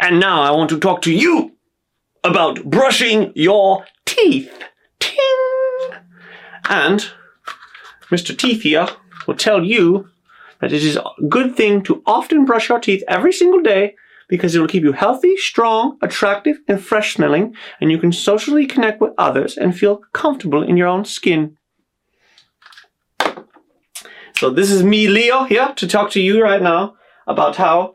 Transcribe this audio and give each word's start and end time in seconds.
And 0.00 0.20
now 0.20 0.42
I 0.42 0.50
want 0.50 0.70
to 0.70 0.78
talk 0.78 1.02
to 1.02 1.12
you 1.12 1.52
about 2.24 2.64
brushing 2.64 3.32
your 3.34 3.84
teeth. 4.06 4.50
Ting! 5.00 5.20
And 6.68 7.10
Mr. 8.10 8.36
Teeth 8.36 8.62
here 8.62 8.88
will 9.26 9.36
tell 9.36 9.64
you 9.64 10.08
that 10.60 10.72
it 10.72 10.82
is 10.82 10.96
a 10.96 11.04
good 11.28 11.56
thing 11.56 11.82
to 11.84 12.02
often 12.06 12.44
brush 12.44 12.68
your 12.68 12.80
teeth 12.80 13.02
every 13.08 13.32
single 13.32 13.60
day 13.60 13.94
because 14.28 14.54
it 14.54 14.60
will 14.60 14.68
keep 14.68 14.82
you 14.82 14.92
healthy, 14.92 15.36
strong, 15.36 15.98
attractive, 16.02 16.58
and 16.68 16.82
fresh 16.82 17.14
smelling, 17.14 17.54
and 17.80 17.90
you 17.90 17.98
can 17.98 18.12
socially 18.12 18.66
connect 18.66 19.00
with 19.00 19.12
others 19.18 19.56
and 19.56 19.76
feel 19.76 20.02
comfortable 20.12 20.62
in 20.62 20.76
your 20.76 20.88
own 20.88 21.04
skin. 21.04 21.56
So 24.36 24.50
this 24.50 24.70
is 24.70 24.82
me, 24.82 25.08
Leo, 25.08 25.44
here 25.44 25.72
to 25.76 25.86
talk 25.86 26.10
to 26.12 26.20
you 26.20 26.42
right 26.42 26.62
now 26.62 26.96
about 27.26 27.56
how 27.56 27.94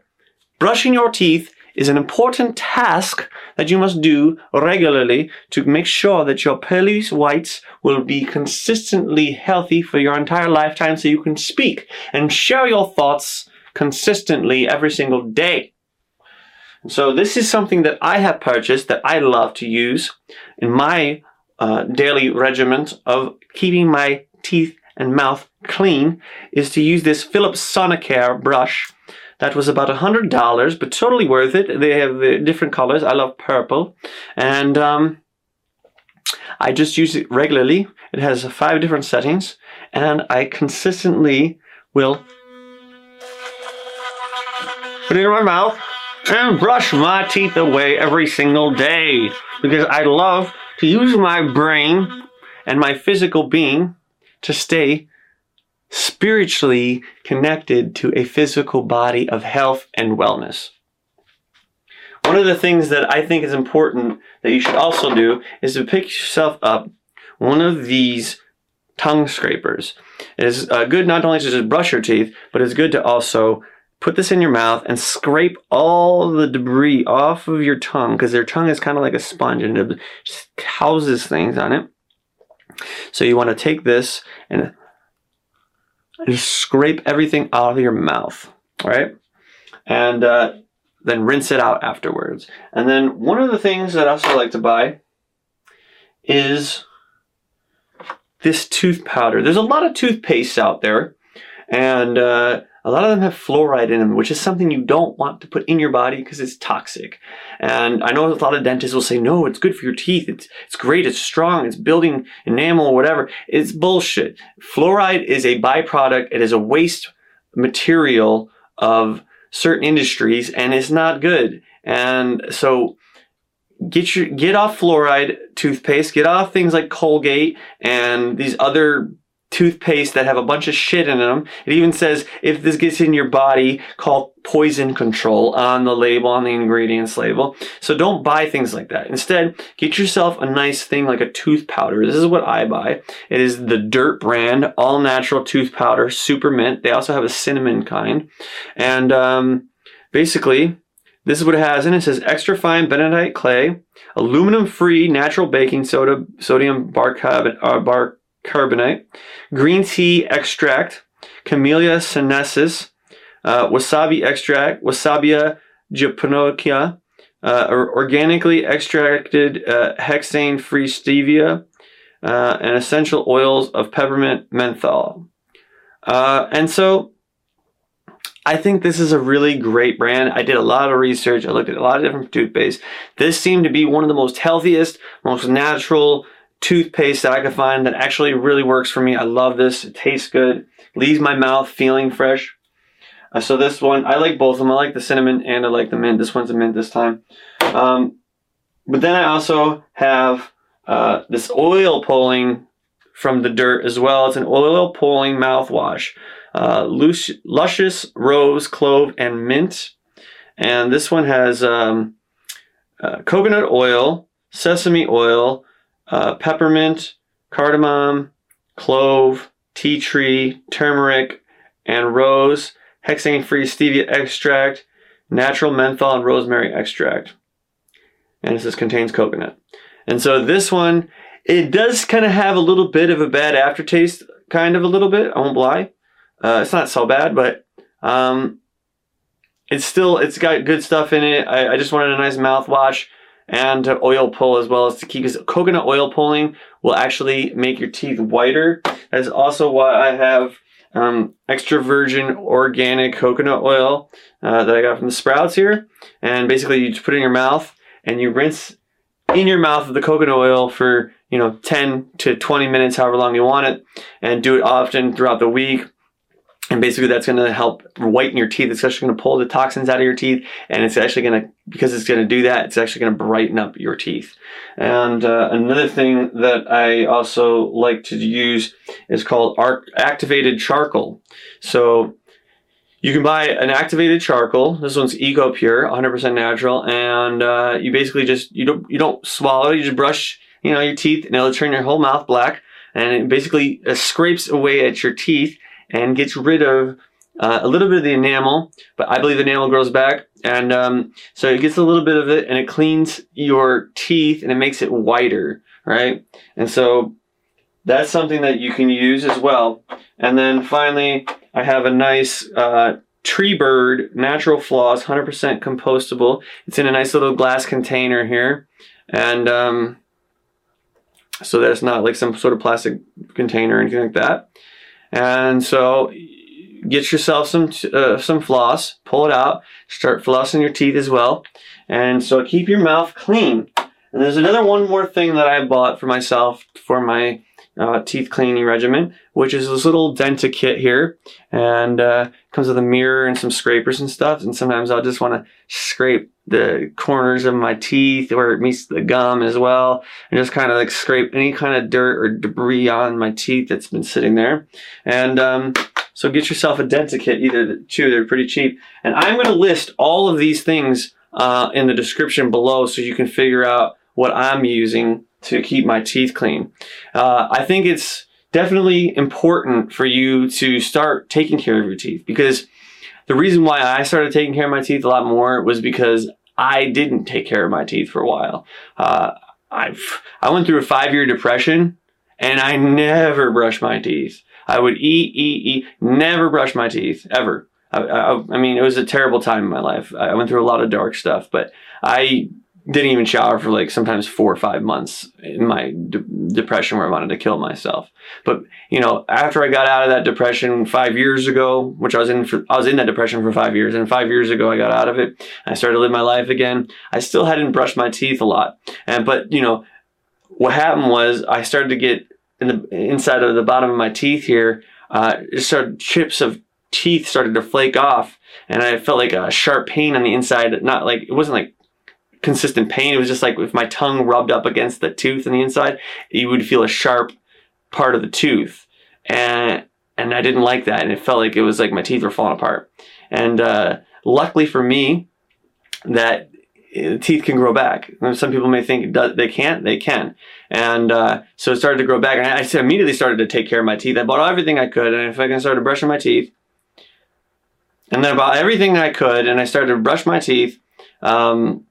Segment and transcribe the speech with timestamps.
[0.64, 6.24] brushing your teeth is an important task that you must do regularly to make sure
[6.24, 11.36] that your pearly whites will be consistently healthy for your entire lifetime so you can
[11.36, 15.74] speak and share your thoughts consistently every single day.
[16.88, 20.14] So this is something that I have purchased that I love to use
[20.60, 21.24] in my
[21.60, 26.22] uh, daily regiment of keeping my teeth and mouth clean
[26.54, 28.94] is to use this Philips Sonicare brush
[29.44, 31.82] that was about a hundred dollars, but totally worth it.
[31.82, 33.04] They have uh, different colors.
[33.04, 33.94] I love purple,
[34.38, 35.18] and um,
[36.62, 37.86] I just use it regularly.
[38.14, 39.58] It has five different settings,
[39.92, 41.60] and I consistently
[41.94, 42.24] will
[45.10, 45.78] put it in my mouth
[46.30, 49.30] and brush my teeth away every single day
[49.62, 52.30] because I love to use my brain
[52.66, 53.98] and my physical being
[54.44, 55.10] to stay
[55.94, 60.72] spiritually connected to a physical body of health and wellness.
[62.26, 65.76] One of the things that I think is important that you should also do is
[65.76, 66.90] to pick yourself up
[67.38, 68.42] one of these
[68.98, 69.94] tongue scrapers.
[70.36, 73.04] It is uh, good not only to just brush your teeth, but it's good to
[73.04, 73.62] also
[74.00, 78.34] put this in your mouth and scrape all the debris off of your tongue because
[78.34, 81.88] your tongue is kind of like a sponge and it just houses things on it.
[83.12, 84.74] So you want to take this and
[86.28, 88.52] just scrape everything out of your mouth,
[88.84, 89.16] right?
[89.86, 90.54] And uh,
[91.04, 92.50] then rinse it out afterwards.
[92.72, 95.00] And then one of the things that I also like to buy
[96.24, 96.86] is
[98.42, 99.42] this tooth powder.
[99.42, 101.16] There's a lot of toothpaste out there,
[101.70, 105.18] and uh, a lot of them have fluoride in them, which is something you don't
[105.18, 107.20] want to put in your body because it's toxic.
[107.60, 110.28] And I know a lot of dentists will say, no, it's good for your teeth.
[110.28, 111.06] It's, it's great.
[111.06, 111.66] It's strong.
[111.66, 113.30] It's building enamel or whatever.
[113.48, 114.38] It's bullshit.
[114.62, 116.28] Fluoride is a byproduct.
[116.32, 117.14] It is a waste
[117.56, 121.62] material of certain industries and it's not good.
[121.86, 122.98] And so
[123.90, 129.14] get your, get off fluoride toothpaste, get off things like Colgate and these other
[129.54, 131.46] toothpaste that have a bunch of shit in them.
[131.66, 136.30] It even says if this gets in your body, call poison control on the label,
[136.30, 137.56] on the ingredients label.
[137.80, 139.08] So don't buy things like that.
[139.08, 142.06] Instead, get yourself a nice thing like a tooth powder.
[142.06, 143.02] This is what I buy.
[143.30, 146.84] It is the Dirt brand, all natural tooth powder, super mint.
[146.84, 148.30] They also have a cinnamon kind.
[148.76, 149.70] And um,
[150.12, 150.78] basically,
[151.26, 151.98] this is what it has in it.
[151.98, 153.80] It says extra fine bentonite clay,
[154.16, 159.08] aluminum free natural baking soda, sodium bicarbonate, uh, bar carbonate,
[159.54, 161.04] green tea extract,
[161.46, 162.92] Camellia sinensis,
[163.44, 165.60] uh, wasabi extract, Wasabia
[165.92, 167.00] japonica,
[167.44, 171.66] uh, organically extracted uh, hexane-free stevia,
[172.24, 175.28] uh, and essential oils of peppermint menthol.
[176.06, 177.12] Uh, and so
[178.46, 180.34] I think this is a really great brand.
[180.34, 181.46] I did a lot of research.
[181.46, 182.82] I looked at a lot of different toothpaste.
[183.18, 186.26] This seemed to be one of the most healthiest, most natural,
[186.64, 189.16] toothpaste that I could find that actually really works for me.
[189.16, 189.84] I love this.
[189.84, 190.66] It tastes good.
[190.96, 192.56] Leaves my mouth feeling fresh.
[193.34, 194.72] Uh, so this one, I like both of them.
[194.72, 196.20] I like the cinnamon and I like the mint.
[196.20, 197.24] This one's a mint this time.
[197.62, 198.20] Um,
[198.88, 200.52] but then I also have
[200.88, 202.66] uh, this oil pulling
[203.14, 204.28] from the dirt as well.
[204.28, 206.12] It's an oil pulling mouthwash.
[206.56, 209.90] Uh, luscious rose, clove, and mint.
[210.58, 212.16] And this one has um,
[213.02, 215.66] uh, coconut oil, sesame oil,
[216.08, 217.16] uh, peppermint,
[217.50, 218.32] cardamom,
[218.76, 221.42] clove, tea tree, turmeric,
[221.86, 222.74] and rose,
[223.08, 224.86] hexane free stevia extract,
[225.30, 227.34] natural menthol, and rosemary extract.
[228.42, 229.58] And it says contains coconut.
[230.08, 231.10] And so this one,
[231.46, 234.88] it does kind of have a little bit of a bad aftertaste, kind of a
[234.88, 235.92] little bit, I won't lie.
[236.44, 237.66] Uh, it's not so bad, but
[238.02, 238.60] um,
[239.70, 241.48] it's still, it's got good stuff in it.
[241.48, 243.06] I, I just wanted a nice mouthwash
[243.48, 247.80] and oil pull as well as to keep because coconut oil pulling will actually make
[247.80, 248.82] your teeth whiter.
[248.84, 250.58] That is also why I have
[250.94, 254.10] um, extra virgin organic coconut oil
[254.42, 255.88] uh, that I got from the Sprouts here.
[256.22, 258.76] And basically, you just put it in your mouth and you rinse
[259.34, 263.18] in your mouth with the coconut oil for you know 10 to 20 minutes, however
[263.18, 263.86] long you want it,
[264.22, 265.86] and do it often throughout the week.
[266.74, 268.72] And basically that's going to help whiten your teeth.
[268.72, 271.44] It's actually going to pull the toxins out of your teeth, and it's actually going
[271.44, 272.66] to because it's going to do that.
[272.66, 274.36] It's actually going to brighten up your teeth.
[274.76, 278.74] And uh, another thing that I also like to use
[279.08, 279.60] is called
[279.96, 281.22] activated charcoal.
[281.60, 282.16] So
[283.02, 284.74] you can buy an activated charcoal.
[284.74, 289.24] This one's Eco Pure, 100% natural, and uh, you basically just you don't you don't
[289.28, 289.70] swallow.
[289.70, 292.64] You just brush you know your teeth, and it'll turn your whole mouth black,
[292.96, 295.60] and it basically uh, scrapes away at your teeth
[295.94, 296.98] and gets rid of
[297.40, 300.28] uh, a little bit of the enamel, but I believe the enamel grows back.
[300.44, 304.44] And um, so it gets a little bit of it and it cleans your teeth
[304.44, 306.26] and it makes it whiter, right?
[306.58, 307.16] And so
[307.86, 309.84] that's something that you can use as well.
[310.20, 316.44] And then finally, I have a nice uh, Tree Bird natural floss, 100% compostable.
[316.68, 318.68] It's in a nice little glass container here.
[319.10, 319.98] And um,
[321.42, 323.00] so that's not like some sort of plastic
[323.34, 324.50] container or anything like that.
[325.14, 326.12] And so
[326.90, 331.46] get yourself some uh, some floss, pull it out, start flossing your teeth as well.
[331.88, 333.70] And so keep your mouth clean.
[334.12, 337.44] And there's another one more thing that I bought for myself for my
[337.80, 341.18] uh, teeth cleaning regimen, which is this little Denta kit here,
[341.52, 344.44] and uh, comes with a mirror and some scrapers and stuff.
[344.44, 348.88] And sometimes I'll just want to scrape the corners of my teeth where it meets
[348.88, 352.38] the gum as well, and just kind of like scrape any kind of dirt or
[352.38, 354.68] debris on my teeth that's been sitting there.
[355.06, 355.74] And um,
[356.14, 358.78] so get yourself a Denta kit, either two, they're pretty cheap.
[359.04, 363.02] And I'm going to list all of these things uh, in the description below so
[363.02, 366.72] you can figure out what I'm using to keep my teeth clean.
[367.14, 372.24] Uh, I think it's definitely important for you to start taking care of your teeth
[372.26, 372.68] because
[373.28, 376.30] the reason why I started taking care of my teeth a lot more was because
[376.58, 378.66] I didn't take care of my teeth for a while.
[378.98, 379.32] Uh,
[379.72, 379.96] I
[380.42, 381.98] I went through a five year depression
[382.40, 384.44] and I never brushed my teeth.
[384.68, 387.70] I would eat, eat, eat, never brush my teeth ever.
[387.92, 390.14] I, I, I mean, it was a terrible time in my life.
[390.16, 392.50] I went through a lot of dark stuff, but I
[392.90, 397.08] didn't even shower for like sometimes four or five months in my de- depression where
[397.08, 398.10] I wanted to kill myself.
[398.44, 402.20] But you know, after I got out of that depression five years ago, which I
[402.20, 404.70] was in for, I was in that depression for five years, and five years ago
[404.70, 405.42] I got out of it.
[405.66, 406.90] I started to live my life again.
[407.12, 409.86] I still hadn't brushed my teeth a lot, and but you know,
[410.50, 412.28] what happened was I started to get
[412.60, 414.84] in the inside of the bottom of my teeth here.
[415.10, 416.60] Uh, started chips of
[416.92, 418.38] teeth started to flake off,
[418.68, 420.84] and I felt like a sharp pain on the inside.
[420.84, 421.76] Not like it wasn't like
[422.44, 423.14] consistent pain.
[423.14, 425.98] It was just like if my tongue rubbed up against the tooth on the inside,
[426.30, 427.32] you would feel a sharp
[427.92, 428.86] part of the tooth.
[429.26, 429.86] And
[430.18, 431.02] and I didn't like that.
[431.02, 432.92] And it felt like it was like my teeth were falling apart.
[433.32, 435.28] And uh, luckily for me,
[436.06, 436.52] that
[436.96, 438.12] uh, teeth can grow back.
[438.34, 439.84] Some people may think they can't.
[439.84, 440.36] They can.
[440.70, 442.38] And uh, so it started to grow back.
[442.38, 444.18] And I immediately started to take care of my teeth.
[444.18, 445.14] I bought everything I could.
[445.14, 446.54] And if I can started brushing my teeth,
[448.12, 450.80] and then I bought everything I could, and I started to brush my teeth.
[451.24, 451.86] Um,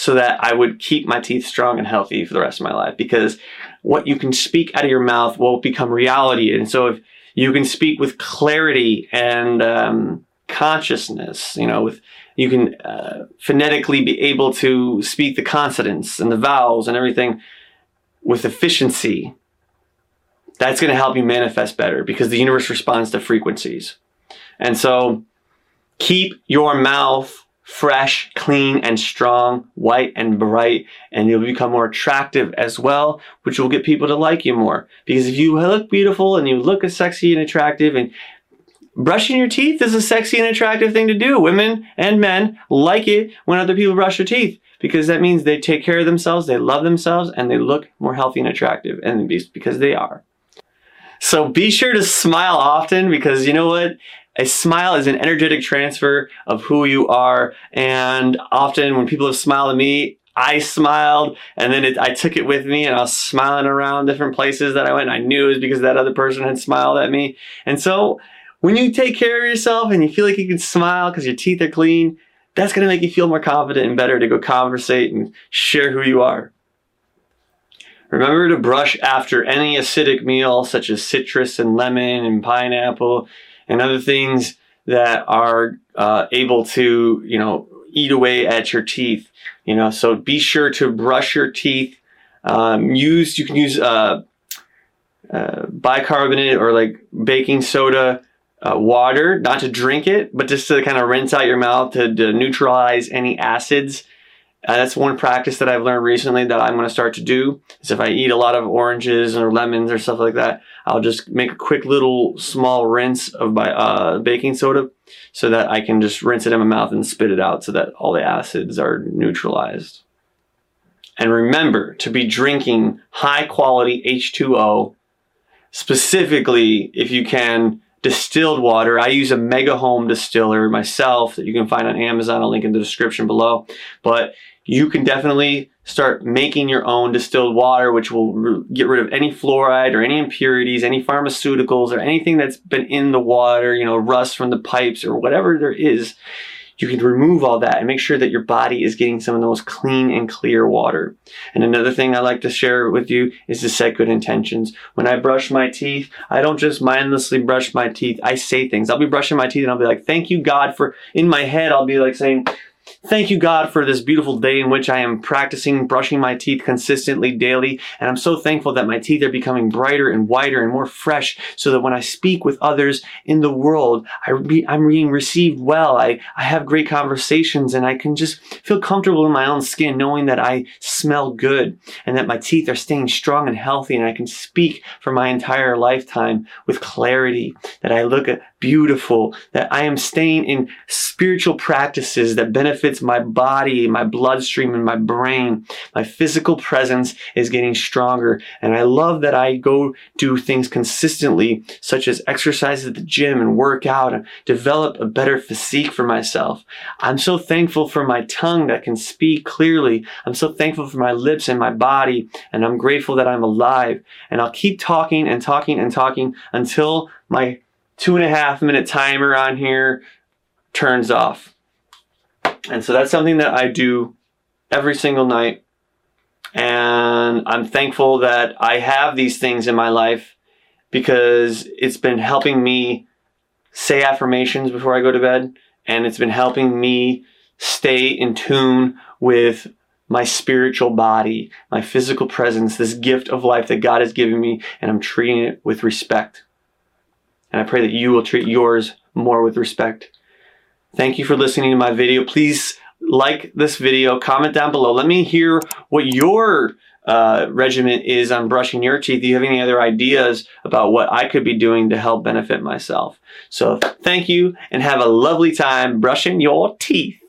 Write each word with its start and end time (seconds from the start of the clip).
so 0.00 0.14
that 0.14 0.42
I 0.42 0.54
would 0.54 0.78
keep 0.78 1.06
my 1.06 1.20
teeth 1.20 1.44
strong 1.44 1.76
and 1.76 1.86
healthy 1.86 2.24
for 2.24 2.32
the 2.32 2.40
rest 2.40 2.58
of 2.58 2.64
my 2.64 2.72
life 2.72 2.96
because 2.96 3.36
what 3.82 4.06
you 4.06 4.16
can 4.16 4.32
speak 4.32 4.74
out 4.74 4.82
of 4.82 4.90
your 4.90 5.02
mouth 5.02 5.36
will 5.36 5.60
become 5.60 5.90
reality. 5.90 6.54
And 6.54 6.66
so 6.70 6.86
if 6.86 7.00
you 7.34 7.52
can 7.52 7.66
speak 7.66 8.00
with 8.00 8.16
clarity 8.16 9.10
and 9.12 9.60
um, 9.60 10.24
consciousness, 10.48 11.54
you 11.54 11.66
know, 11.66 11.82
with 11.82 12.00
you 12.34 12.48
can 12.48 12.76
uh, 12.76 13.26
phonetically 13.40 14.02
be 14.02 14.18
able 14.22 14.54
to 14.54 15.02
speak 15.02 15.36
the 15.36 15.42
consonants 15.42 16.18
and 16.18 16.32
the 16.32 16.38
vowels 16.38 16.88
and 16.88 16.96
everything 16.96 17.42
with 18.22 18.46
efficiency. 18.46 19.34
That's 20.58 20.80
going 20.80 20.92
to 20.92 20.96
help 20.96 21.14
you 21.14 21.24
manifest 21.24 21.76
better 21.76 22.04
because 22.04 22.30
the 22.30 22.38
universe 22.38 22.70
responds 22.70 23.10
to 23.10 23.20
frequencies. 23.20 23.96
And 24.58 24.78
so 24.78 25.24
keep 25.98 26.42
your 26.46 26.74
mouth 26.74 27.44
fresh, 27.70 28.30
clean, 28.34 28.78
and 28.78 28.98
strong, 28.98 29.68
white 29.74 30.12
and 30.16 30.38
bright, 30.38 30.86
and 31.12 31.28
you'll 31.28 31.40
become 31.40 31.70
more 31.70 31.86
attractive 31.86 32.52
as 32.54 32.78
well, 32.78 33.20
which 33.44 33.58
will 33.58 33.68
get 33.68 33.84
people 33.84 34.08
to 34.08 34.16
like 34.16 34.44
you 34.44 34.54
more. 34.54 34.88
Because 35.06 35.28
if 35.28 35.36
you 35.36 35.58
look 35.58 35.88
beautiful 35.88 36.36
and 36.36 36.48
you 36.48 36.56
look 36.56 36.88
sexy 36.90 37.32
and 37.32 37.40
attractive 37.40 37.94
and 37.94 38.10
brushing 38.96 39.38
your 39.38 39.48
teeth 39.48 39.80
is 39.80 39.94
a 39.94 40.02
sexy 40.02 40.38
and 40.38 40.48
attractive 40.48 40.92
thing 40.92 41.06
to 41.06 41.14
do. 41.14 41.38
Women 41.38 41.86
and 41.96 42.20
men 42.20 42.58
like 42.68 43.06
it 43.06 43.30
when 43.44 43.60
other 43.60 43.74
people 43.74 43.94
brush 43.94 44.16
their 44.16 44.26
teeth 44.26 44.60
because 44.80 45.06
that 45.06 45.20
means 45.20 45.44
they 45.44 45.60
take 45.60 45.84
care 45.84 46.00
of 46.00 46.06
themselves, 46.06 46.46
they 46.46 46.58
love 46.58 46.84
themselves, 46.84 47.30
and 47.36 47.50
they 47.50 47.58
look 47.58 47.88
more 47.98 48.14
healthy 48.14 48.40
and 48.40 48.48
attractive, 48.48 48.98
and 49.02 49.28
because 49.52 49.78
they 49.78 49.94
are. 49.94 50.24
So 51.20 51.48
be 51.48 51.70
sure 51.70 51.92
to 51.92 52.02
smile 52.02 52.56
often 52.56 53.10
because 53.10 53.46
you 53.46 53.52
know 53.52 53.68
what? 53.68 53.98
A 54.40 54.46
smile 54.46 54.94
is 54.94 55.06
an 55.06 55.18
energetic 55.18 55.60
transfer 55.60 56.30
of 56.46 56.62
who 56.62 56.86
you 56.86 57.06
are. 57.08 57.52
And 57.74 58.40
often 58.50 58.96
when 58.96 59.06
people 59.06 59.26
have 59.26 59.36
smiled 59.36 59.70
at 59.70 59.76
me, 59.76 60.16
I 60.34 60.60
smiled 60.60 61.36
and 61.58 61.70
then 61.70 61.84
it, 61.84 61.98
I 61.98 62.14
took 62.14 62.38
it 62.38 62.46
with 62.46 62.64
me 62.64 62.86
and 62.86 62.96
I 62.96 63.00
was 63.00 63.14
smiling 63.14 63.66
around 63.66 64.06
different 64.06 64.34
places 64.34 64.72
that 64.72 64.86
I 64.86 64.94
went. 64.94 65.10
I 65.10 65.18
knew 65.18 65.44
it 65.44 65.48
was 65.48 65.58
because 65.58 65.82
that 65.82 65.98
other 65.98 66.14
person 66.14 66.42
had 66.42 66.58
smiled 66.58 66.96
at 66.96 67.10
me. 67.10 67.36
And 67.66 67.78
so 67.78 68.18
when 68.60 68.78
you 68.78 68.90
take 68.92 69.14
care 69.14 69.42
of 69.42 69.46
yourself 69.46 69.92
and 69.92 70.02
you 70.02 70.08
feel 70.08 70.24
like 70.24 70.38
you 70.38 70.48
can 70.48 70.58
smile 70.58 71.10
because 71.10 71.26
your 71.26 71.36
teeth 71.36 71.60
are 71.60 71.68
clean, 71.68 72.16
that's 72.54 72.72
going 72.72 72.88
to 72.88 72.94
make 72.94 73.02
you 73.02 73.10
feel 73.10 73.28
more 73.28 73.40
confident 73.40 73.88
and 73.88 73.96
better 73.96 74.18
to 74.18 74.26
go 74.26 74.38
conversate 74.38 75.12
and 75.12 75.34
share 75.50 75.92
who 75.92 76.00
you 76.00 76.22
are. 76.22 76.50
Remember 78.08 78.48
to 78.48 78.56
brush 78.56 78.98
after 79.02 79.44
any 79.44 79.76
acidic 79.76 80.24
meal 80.24 80.64
such 80.64 80.88
as 80.88 81.06
citrus 81.06 81.58
and 81.58 81.76
lemon 81.76 82.24
and 82.24 82.42
pineapple 82.42 83.28
and 83.70 83.80
other 83.80 84.00
things 84.00 84.56
that 84.86 85.24
are 85.28 85.78
uh, 85.94 86.26
able 86.32 86.64
to, 86.64 87.22
you 87.24 87.38
know, 87.38 87.68
eat 87.92 88.10
away 88.10 88.46
at 88.46 88.72
your 88.72 88.82
teeth. 88.82 89.30
You 89.64 89.76
know, 89.76 89.90
so 89.90 90.16
be 90.16 90.38
sure 90.38 90.70
to 90.70 90.90
brush 90.90 91.34
your 91.34 91.50
teeth. 91.50 91.96
Um, 92.42 92.94
use 92.94 93.38
you 93.38 93.46
can 93.46 93.56
use 93.56 93.78
uh, 93.78 94.22
uh, 95.30 95.66
bicarbonate 95.66 96.56
or 96.56 96.72
like 96.72 97.00
baking 97.24 97.62
soda 97.62 98.22
uh, 98.60 98.76
water, 98.76 99.38
not 99.38 99.60
to 99.60 99.68
drink 99.68 100.06
it, 100.06 100.36
but 100.36 100.48
just 100.48 100.66
to 100.68 100.82
kind 100.82 100.98
of 100.98 101.08
rinse 101.08 101.32
out 101.32 101.46
your 101.46 101.56
mouth 101.56 101.92
to, 101.92 102.14
to 102.14 102.32
neutralize 102.32 103.08
any 103.10 103.38
acids 103.38 104.04
Uh, 104.66 104.76
that's 104.76 104.96
one 104.96 105.16
practice 105.16 105.58
that 105.58 105.70
I've 105.70 105.82
learned 105.82 106.04
recently 106.04 106.44
that 106.44 106.60
I'm 106.60 106.74
going 106.74 106.86
to 106.86 106.92
start 106.92 107.14
to 107.14 107.22
do. 107.22 107.62
Is 107.80 107.90
if 107.90 107.98
I 107.98 108.08
eat 108.08 108.30
a 108.30 108.36
lot 108.36 108.54
of 108.54 108.68
oranges 108.68 109.34
or 109.34 109.50
lemons 109.50 109.90
or 109.90 109.98
stuff 109.98 110.18
like 110.18 110.34
that, 110.34 110.60
I'll 110.84 111.00
just 111.00 111.30
make 111.30 111.50
a 111.50 111.56
quick 111.56 111.86
little 111.86 112.36
small 112.38 112.86
rinse 112.86 113.32
of 113.32 113.54
my 113.54 113.72
uh, 113.72 114.18
baking 114.18 114.54
soda, 114.54 114.90
so 115.32 115.48
that 115.48 115.70
I 115.70 115.80
can 115.80 116.02
just 116.02 116.22
rinse 116.22 116.46
it 116.46 116.52
in 116.52 116.58
my 116.58 116.66
mouth 116.66 116.92
and 116.92 117.06
spit 117.06 117.30
it 117.30 117.40
out, 117.40 117.64
so 117.64 117.72
that 117.72 117.94
all 117.94 118.12
the 118.12 118.22
acids 118.22 118.78
are 118.78 118.98
neutralized. 118.98 120.02
And 121.16 121.30
remember 121.30 121.94
to 121.94 122.10
be 122.10 122.26
drinking 122.26 123.00
high 123.10 123.46
quality 123.46 124.02
H2O, 124.06 124.94
specifically 125.70 126.90
if 126.92 127.10
you 127.10 127.24
can 127.24 127.80
distilled 128.02 128.62
water. 128.62 128.98
I 128.98 129.08
use 129.08 129.30
a 129.30 129.36
Mega 129.36 129.76
Home 129.76 130.08
distiller 130.08 130.68
myself 130.68 131.36
that 131.36 131.46
you 131.46 131.52
can 131.52 131.68
find 131.68 131.86
on 131.86 131.96
Amazon. 131.96 132.42
I'll 132.42 132.50
link 132.50 132.64
in 132.64 132.72
the 132.72 132.78
description 132.78 133.26
below. 133.26 133.66
But 134.02 134.34
you 134.64 134.88
can 134.88 135.04
definitely 135.04 135.70
start 135.84 136.24
making 136.24 136.68
your 136.68 136.86
own 136.86 137.12
distilled 137.12 137.56
water, 137.56 137.92
which 137.92 138.10
will 138.10 138.62
get 138.72 138.86
rid 138.86 139.04
of 139.04 139.12
any 139.12 139.32
fluoride 139.32 139.94
or 139.94 140.02
any 140.02 140.18
impurities, 140.18 140.84
any 140.84 141.02
pharmaceuticals 141.02 141.90
or 141.90 141.98
anything 141.98 142.36
that's 142.36 142.56
been 142.56 142.86
in 142.86 143.12
the 143.12 143.20
water, 143.20 143.74
you 143.74 143.84
know, 143.84 143.96
rust 143.96 144.36
from 144.36 144.50
the 144.50 144.58
pipes 144.58 145.04
or 145.04 145.18
whatever 145.18 145.58
there 145.58 145.72
is 145.72 146.14
you 146.80 146.88
can 146.88 147.04
remove 147.04 147.44
all 147.44 147.58
that 147.60 147.78
and 147.78 147.86
make 147.86 148.00
sure 148.00 148.18
that 148.18 148.30
your 148.30 148.42
body 148.42 148.84
is 148.84 148.94
getting 148.94 149.20
some 149.20 149.34
of 149.34 149.40
the 149.40 149.46
most 149.46 149.66
clean 149.66 150.10
and 150.10 150.28
clear 150.28 150.66
water. 150.66 151.16
And 151.54 151.64
another 151.64 151.92
thing 151.92 152.14
I 152.14 152.20
like 152.20 152.40
to 152.42 152.50
share 152.50 152.90
with 152.90 153.10
you 153.10 153.32
is 153.48 153.60
to 153.60 153.68
set 153.68 153.96
good 153.96 154.08
intentions. 154.08 154.74
When 154.94 155.06
I 155.06 155.16
brush 155.16 155.50
my 155.50 155.68
teeth, 155.70 156.10
I 156.28 156.42
don't 156.42 156.58
just 156.58 156.82
mindlessly 156.82 157.40
brush 157.40 157.74
my 157.74 157.88
teeth. 157.88 158.20
I 158.22 158.34
say 158.34 158.68
things. 158.68 158.90
I'll 158.90 158.98
be 158.98 159.06
brushing 159.06 159.36
my 159.36 159.46
teeth 159.46 159.64
and 159.64 159.70
I'll 159.70 159.78
be 159.78 159.84
like, 159.84 160.04
thank 160.04 160.30
you 160.30 160.42
God 160.42 160.76
for, 160.76 160.94
in 161.14 161.28
my 161.28 161.44
head, 161.44 161.72
I'll 161.72 161.86
be 161.86 161.98
like 161.98 162.14
saying, 162.14 162.46
Thank 163.06 163.30
you, 163.30 163.38
God, 163.38 163.70
for 163.70 163.84
this 163.84 164.00
beautiful 164.00 164.38
day 164.38 164.60
in 164.60 164.68
which 164.68 164.88
I 164.88 165.00
am 165.00 165.20
practicing 165.20 165.86
brushing 165.86 166.20
my 166.20 166.34
teeth 166.34 166.62
consistently 166.64 167.32
daily. 167.32 167.80
And 167.98 168.08
I'm 168.08 168.16
so 168.16 168.38
thankful 168.38 168.74
that 168.74 168.86
my 168.86 168.98
teeth 168.98 169.22
are 169.22 169.30
becoming 169.30 169.68
brighter 169.68 170.10
and 170.10 170.28
whiter 170.28 170.62
and 170.62 170.72
more 170.72 170.86
fresh 170.86 171.38
so 171.56 171.70
that 171.70 171.80
when 171.80 171.92
I 171.92 172.00
speak 172.00 172.44
with 172.44 172.58
others 172.60 173.02
in 173.24 173.40
the 173.40 173.52
world, 173.52 174.06
I 174.26 174.32
am 174.32 174.88
being 174.88 175.10
received 175.10 175.60
well. 175.60 175.96
I, 175.96 176.20
I 176.36 176.42
have 176.42 176.66
great 176.66 176.88
conversations 176.88 177.74
and 177.74 177.86
I 177.86 177.96
can 177.96 178.16
just 178.16 178.40
feel 178.64 178.80
comfortable 178.80 179.26
in 179.26 179.32
my 179.32 179.46
own 179.46 179.62
skin 179.62 179.96
knowing 179.96 180.26
that 180.26 180.38
I 180.38 180.64
smell 180.80 181.32
good 181.32 181.78
and 182.06 182.16
that 182.16 182.26
my 182.26 182.38
teeth 182.38 182.68
are 182.68 182.74
staying 182.74 183.08
strong 183.08 183.48
and 183.48 183.56
healthy 183.56 183.96
and 183.96 184.04
I 184.04 184.12
can 184.12 184.26
speak 184.26 184.82
for 185.00 185.12
my 185.12 185.28
entire 185.28 185.76
lifetime 185.76 186.46
with 186.66 186.80
clarity, 186.80 187.54
that 187.82 187.92
I 187.92 188.02
look 188.02 188.28
beautiful, 188.60 189.34
that 189.52 189.72
I 189.72 189.84
am 189.84 189.96
staying 189.96 190.44
in 190.44 190.68
spiritual 190.86 191.54
practices 191.54 192.36
that 192.36 192.52
benefits 192.52 193.02
my 193.02 193.18
body, 193.18 193.88
my 193.88 194.04
bloodstream, 194.04 194.74
and 194.74 194.84
my 194.84 194.96
brain. 194.96 195.66
My 195.94 196.04
physical 196.04 196.56
presence 196.56 197.14
is 197.34 197.50
getting 197.50 197.74
stronger. 197.74 198.40
And 198.62 198.76
I 198.76 198.82
love 198.82 199.22
that 199.22 199.34
I 199.34 199.56
go 199.56 199.94
do 200.18 200.36
things 200.36 200.68
consistently, 200.68 201.64
such 201.80 202.06
as 202.06 202.22
exercise 202.26 202.86
at 202.86 202.94
the 202.94 203.00
gym 203.00 203.40
and 203.40 203.56
work 203.56 203.86
out 203.86 204.14
and 204.14 204.26
develop 204.44 205.00
a 205.00 205.06
better 205.06 205.38
physique 205.38 205.90
for 205.90 206.04
myself. 206.04 206.64
I'm 207.00 207.18
so 207.18 207.38
thankful 207.38 207.88
for 207.88 208.04
my 208.04 208.24
tongue 208.26 208.66
that 208.68 208.84
can 208.84 208.96
speak 208.96 209.44
clearly. 209.44 210.04
I'm 210.26 210.34
so 210.34 210.52
thankful 210.52 210.88
for 210.88 210.98
my 210.98 211.12
lips 211.12 211.48
and 211.48 211.58
my 211.58 211.70
body. 211.70 212.28
And 212.52 212.64
I'm 212.64 212.76
grateful 212.76 213.16
that 213.16 213.28
I'm 213.28 213.42
alive. 213.42 214.02
And 214.30 214.40
I'll 214.40 214.50
keep 214.50 214.78
talking 214.80 215.26
and 215.26 215.40
talking 215.40 215.78
and 215.78 215.90
talking 215.90 216.34
until 216.52 217.10
my 217.28 217.60
two 218.00 218.16
and 218.16 218.24
a 218.24 218.28
half 218.28 218.62
minute 218.62 218.86
timer 218.86 219.36
on 219.36 219.58
here 219.58 220.02
turns 220.72 221.10
off. 221.10 221.54
And 222.68 222.82
so 222.82 222.94
that's 222.94 223.10
something 223.10 223.36
that 223.36 223.54
I 223.54 223.68
do 223.68 224.16
every 224.70 224.94
single 224.94 225.26
night. 225.26 225.64
And 226.54 227.42
I'm 227.46 227.66
thankful 227.66 228.18
that 228.20 228.56
I 228.58 228.78
have 228.78 229.14
these 229.14 229.38
things 229.38 229.68
in 229.68 229.74
my 229.74 229.90
life 229.90 230.34
because 230.90 231.68
it's 231.76 231.98
been 231.98 232.18
helping 232.18 232.62
me 232.62 233.06
say 233.70 234.02
affirmations 234.02 234.70
before 234.70 234.96
I 234.96 235.02
go 235.02 235.12
to 235.12 235.20
bed. 235.20 235.54
And 235.84 236.06
it's 236.06 236.18
been 236.18 236.30
helping 236.30 236.80
me 236.80 237.24
stay 237.58 238.08
in 238.08 238.34
tune 238.34 238.98
with 239.20 239.66
my 240.08 240.24
spiritual 240.24 240.90
body, 240.90 241.50
my 241.70 241.82
physical 241.82 242.26
presence, 242.26 242.76
this 242.76 242.94
gift 242.94 243.28
of 243.28 243.44
life 243.44 243.68
that 243.68 243.80
God 243.80 244.00
has 244.00 244.14
given 244.14 244.40
me. 244.40 244.62
And 244.80 244.90
I'm 244.90 245.00
treating 245.00 245.44
it 245.44 245.60
with 245.64 245.82
respect. 245.82 246.44
And 247.52 247.60
I 247.60 247.64
pray 247.64 247.80
that 247.80 247.90
you 247.90 248.12
will 248.12 248.22
treat 248.22 248.46
yours 248.46 248.94
more 249.14 249.42
with 249.42 249.56
respect. 249.56 250.10
Thank 250.96 251.18
you 251.18 251.24
for 251.24 251.36
listening 251.36 251.70
to 251.70 251.76
my 251.76 251.92
video. 251.92 252.24
Please 252.24 252.78
like 253.00 253.52
this 253.54 253.76
video, 253.76 254.18
comment 254.18 254.54
down 254.54 254.72
below. 254.72 254.92
Let 254.92 255.06
me 255.06 255.24
hear 255.24 255.60
what 255.88 256.06
your 256.06 256.72
uh, 257.06 257.46
regimen 257.50 258.00
is 258.00 258.30
on 258.30 258.48
brushing 258.48 258.82
your 258.82 259.00
teeth. 259.00 259.22
Do 259.22 259.28
you 259.28 259.34
have 259.34 259.42
any 259.42 259.60
other 259.60 259.80
ideas 259.80 260.46
about 260.64 260.92
what 260.92 261.10
I 261.12 261.28
could 261.28 261.44
be 261.44 261.58
doing 261.58 261.90
to 261.90 261.98
help 261.98 262.24
benefit 262.24 262.62
myself? 262.62 263.18
So 263.48 263.78
thank 264.02 264.28
you 264.28 264.54
and 264.70 264.82
have 264.82 265.00
a 265.00 265.06
lovely 265.06 265.52
time 265.52 266.00
brushing 266.00 266.40
your 266.40 266.76
teeth. 266.78 267.19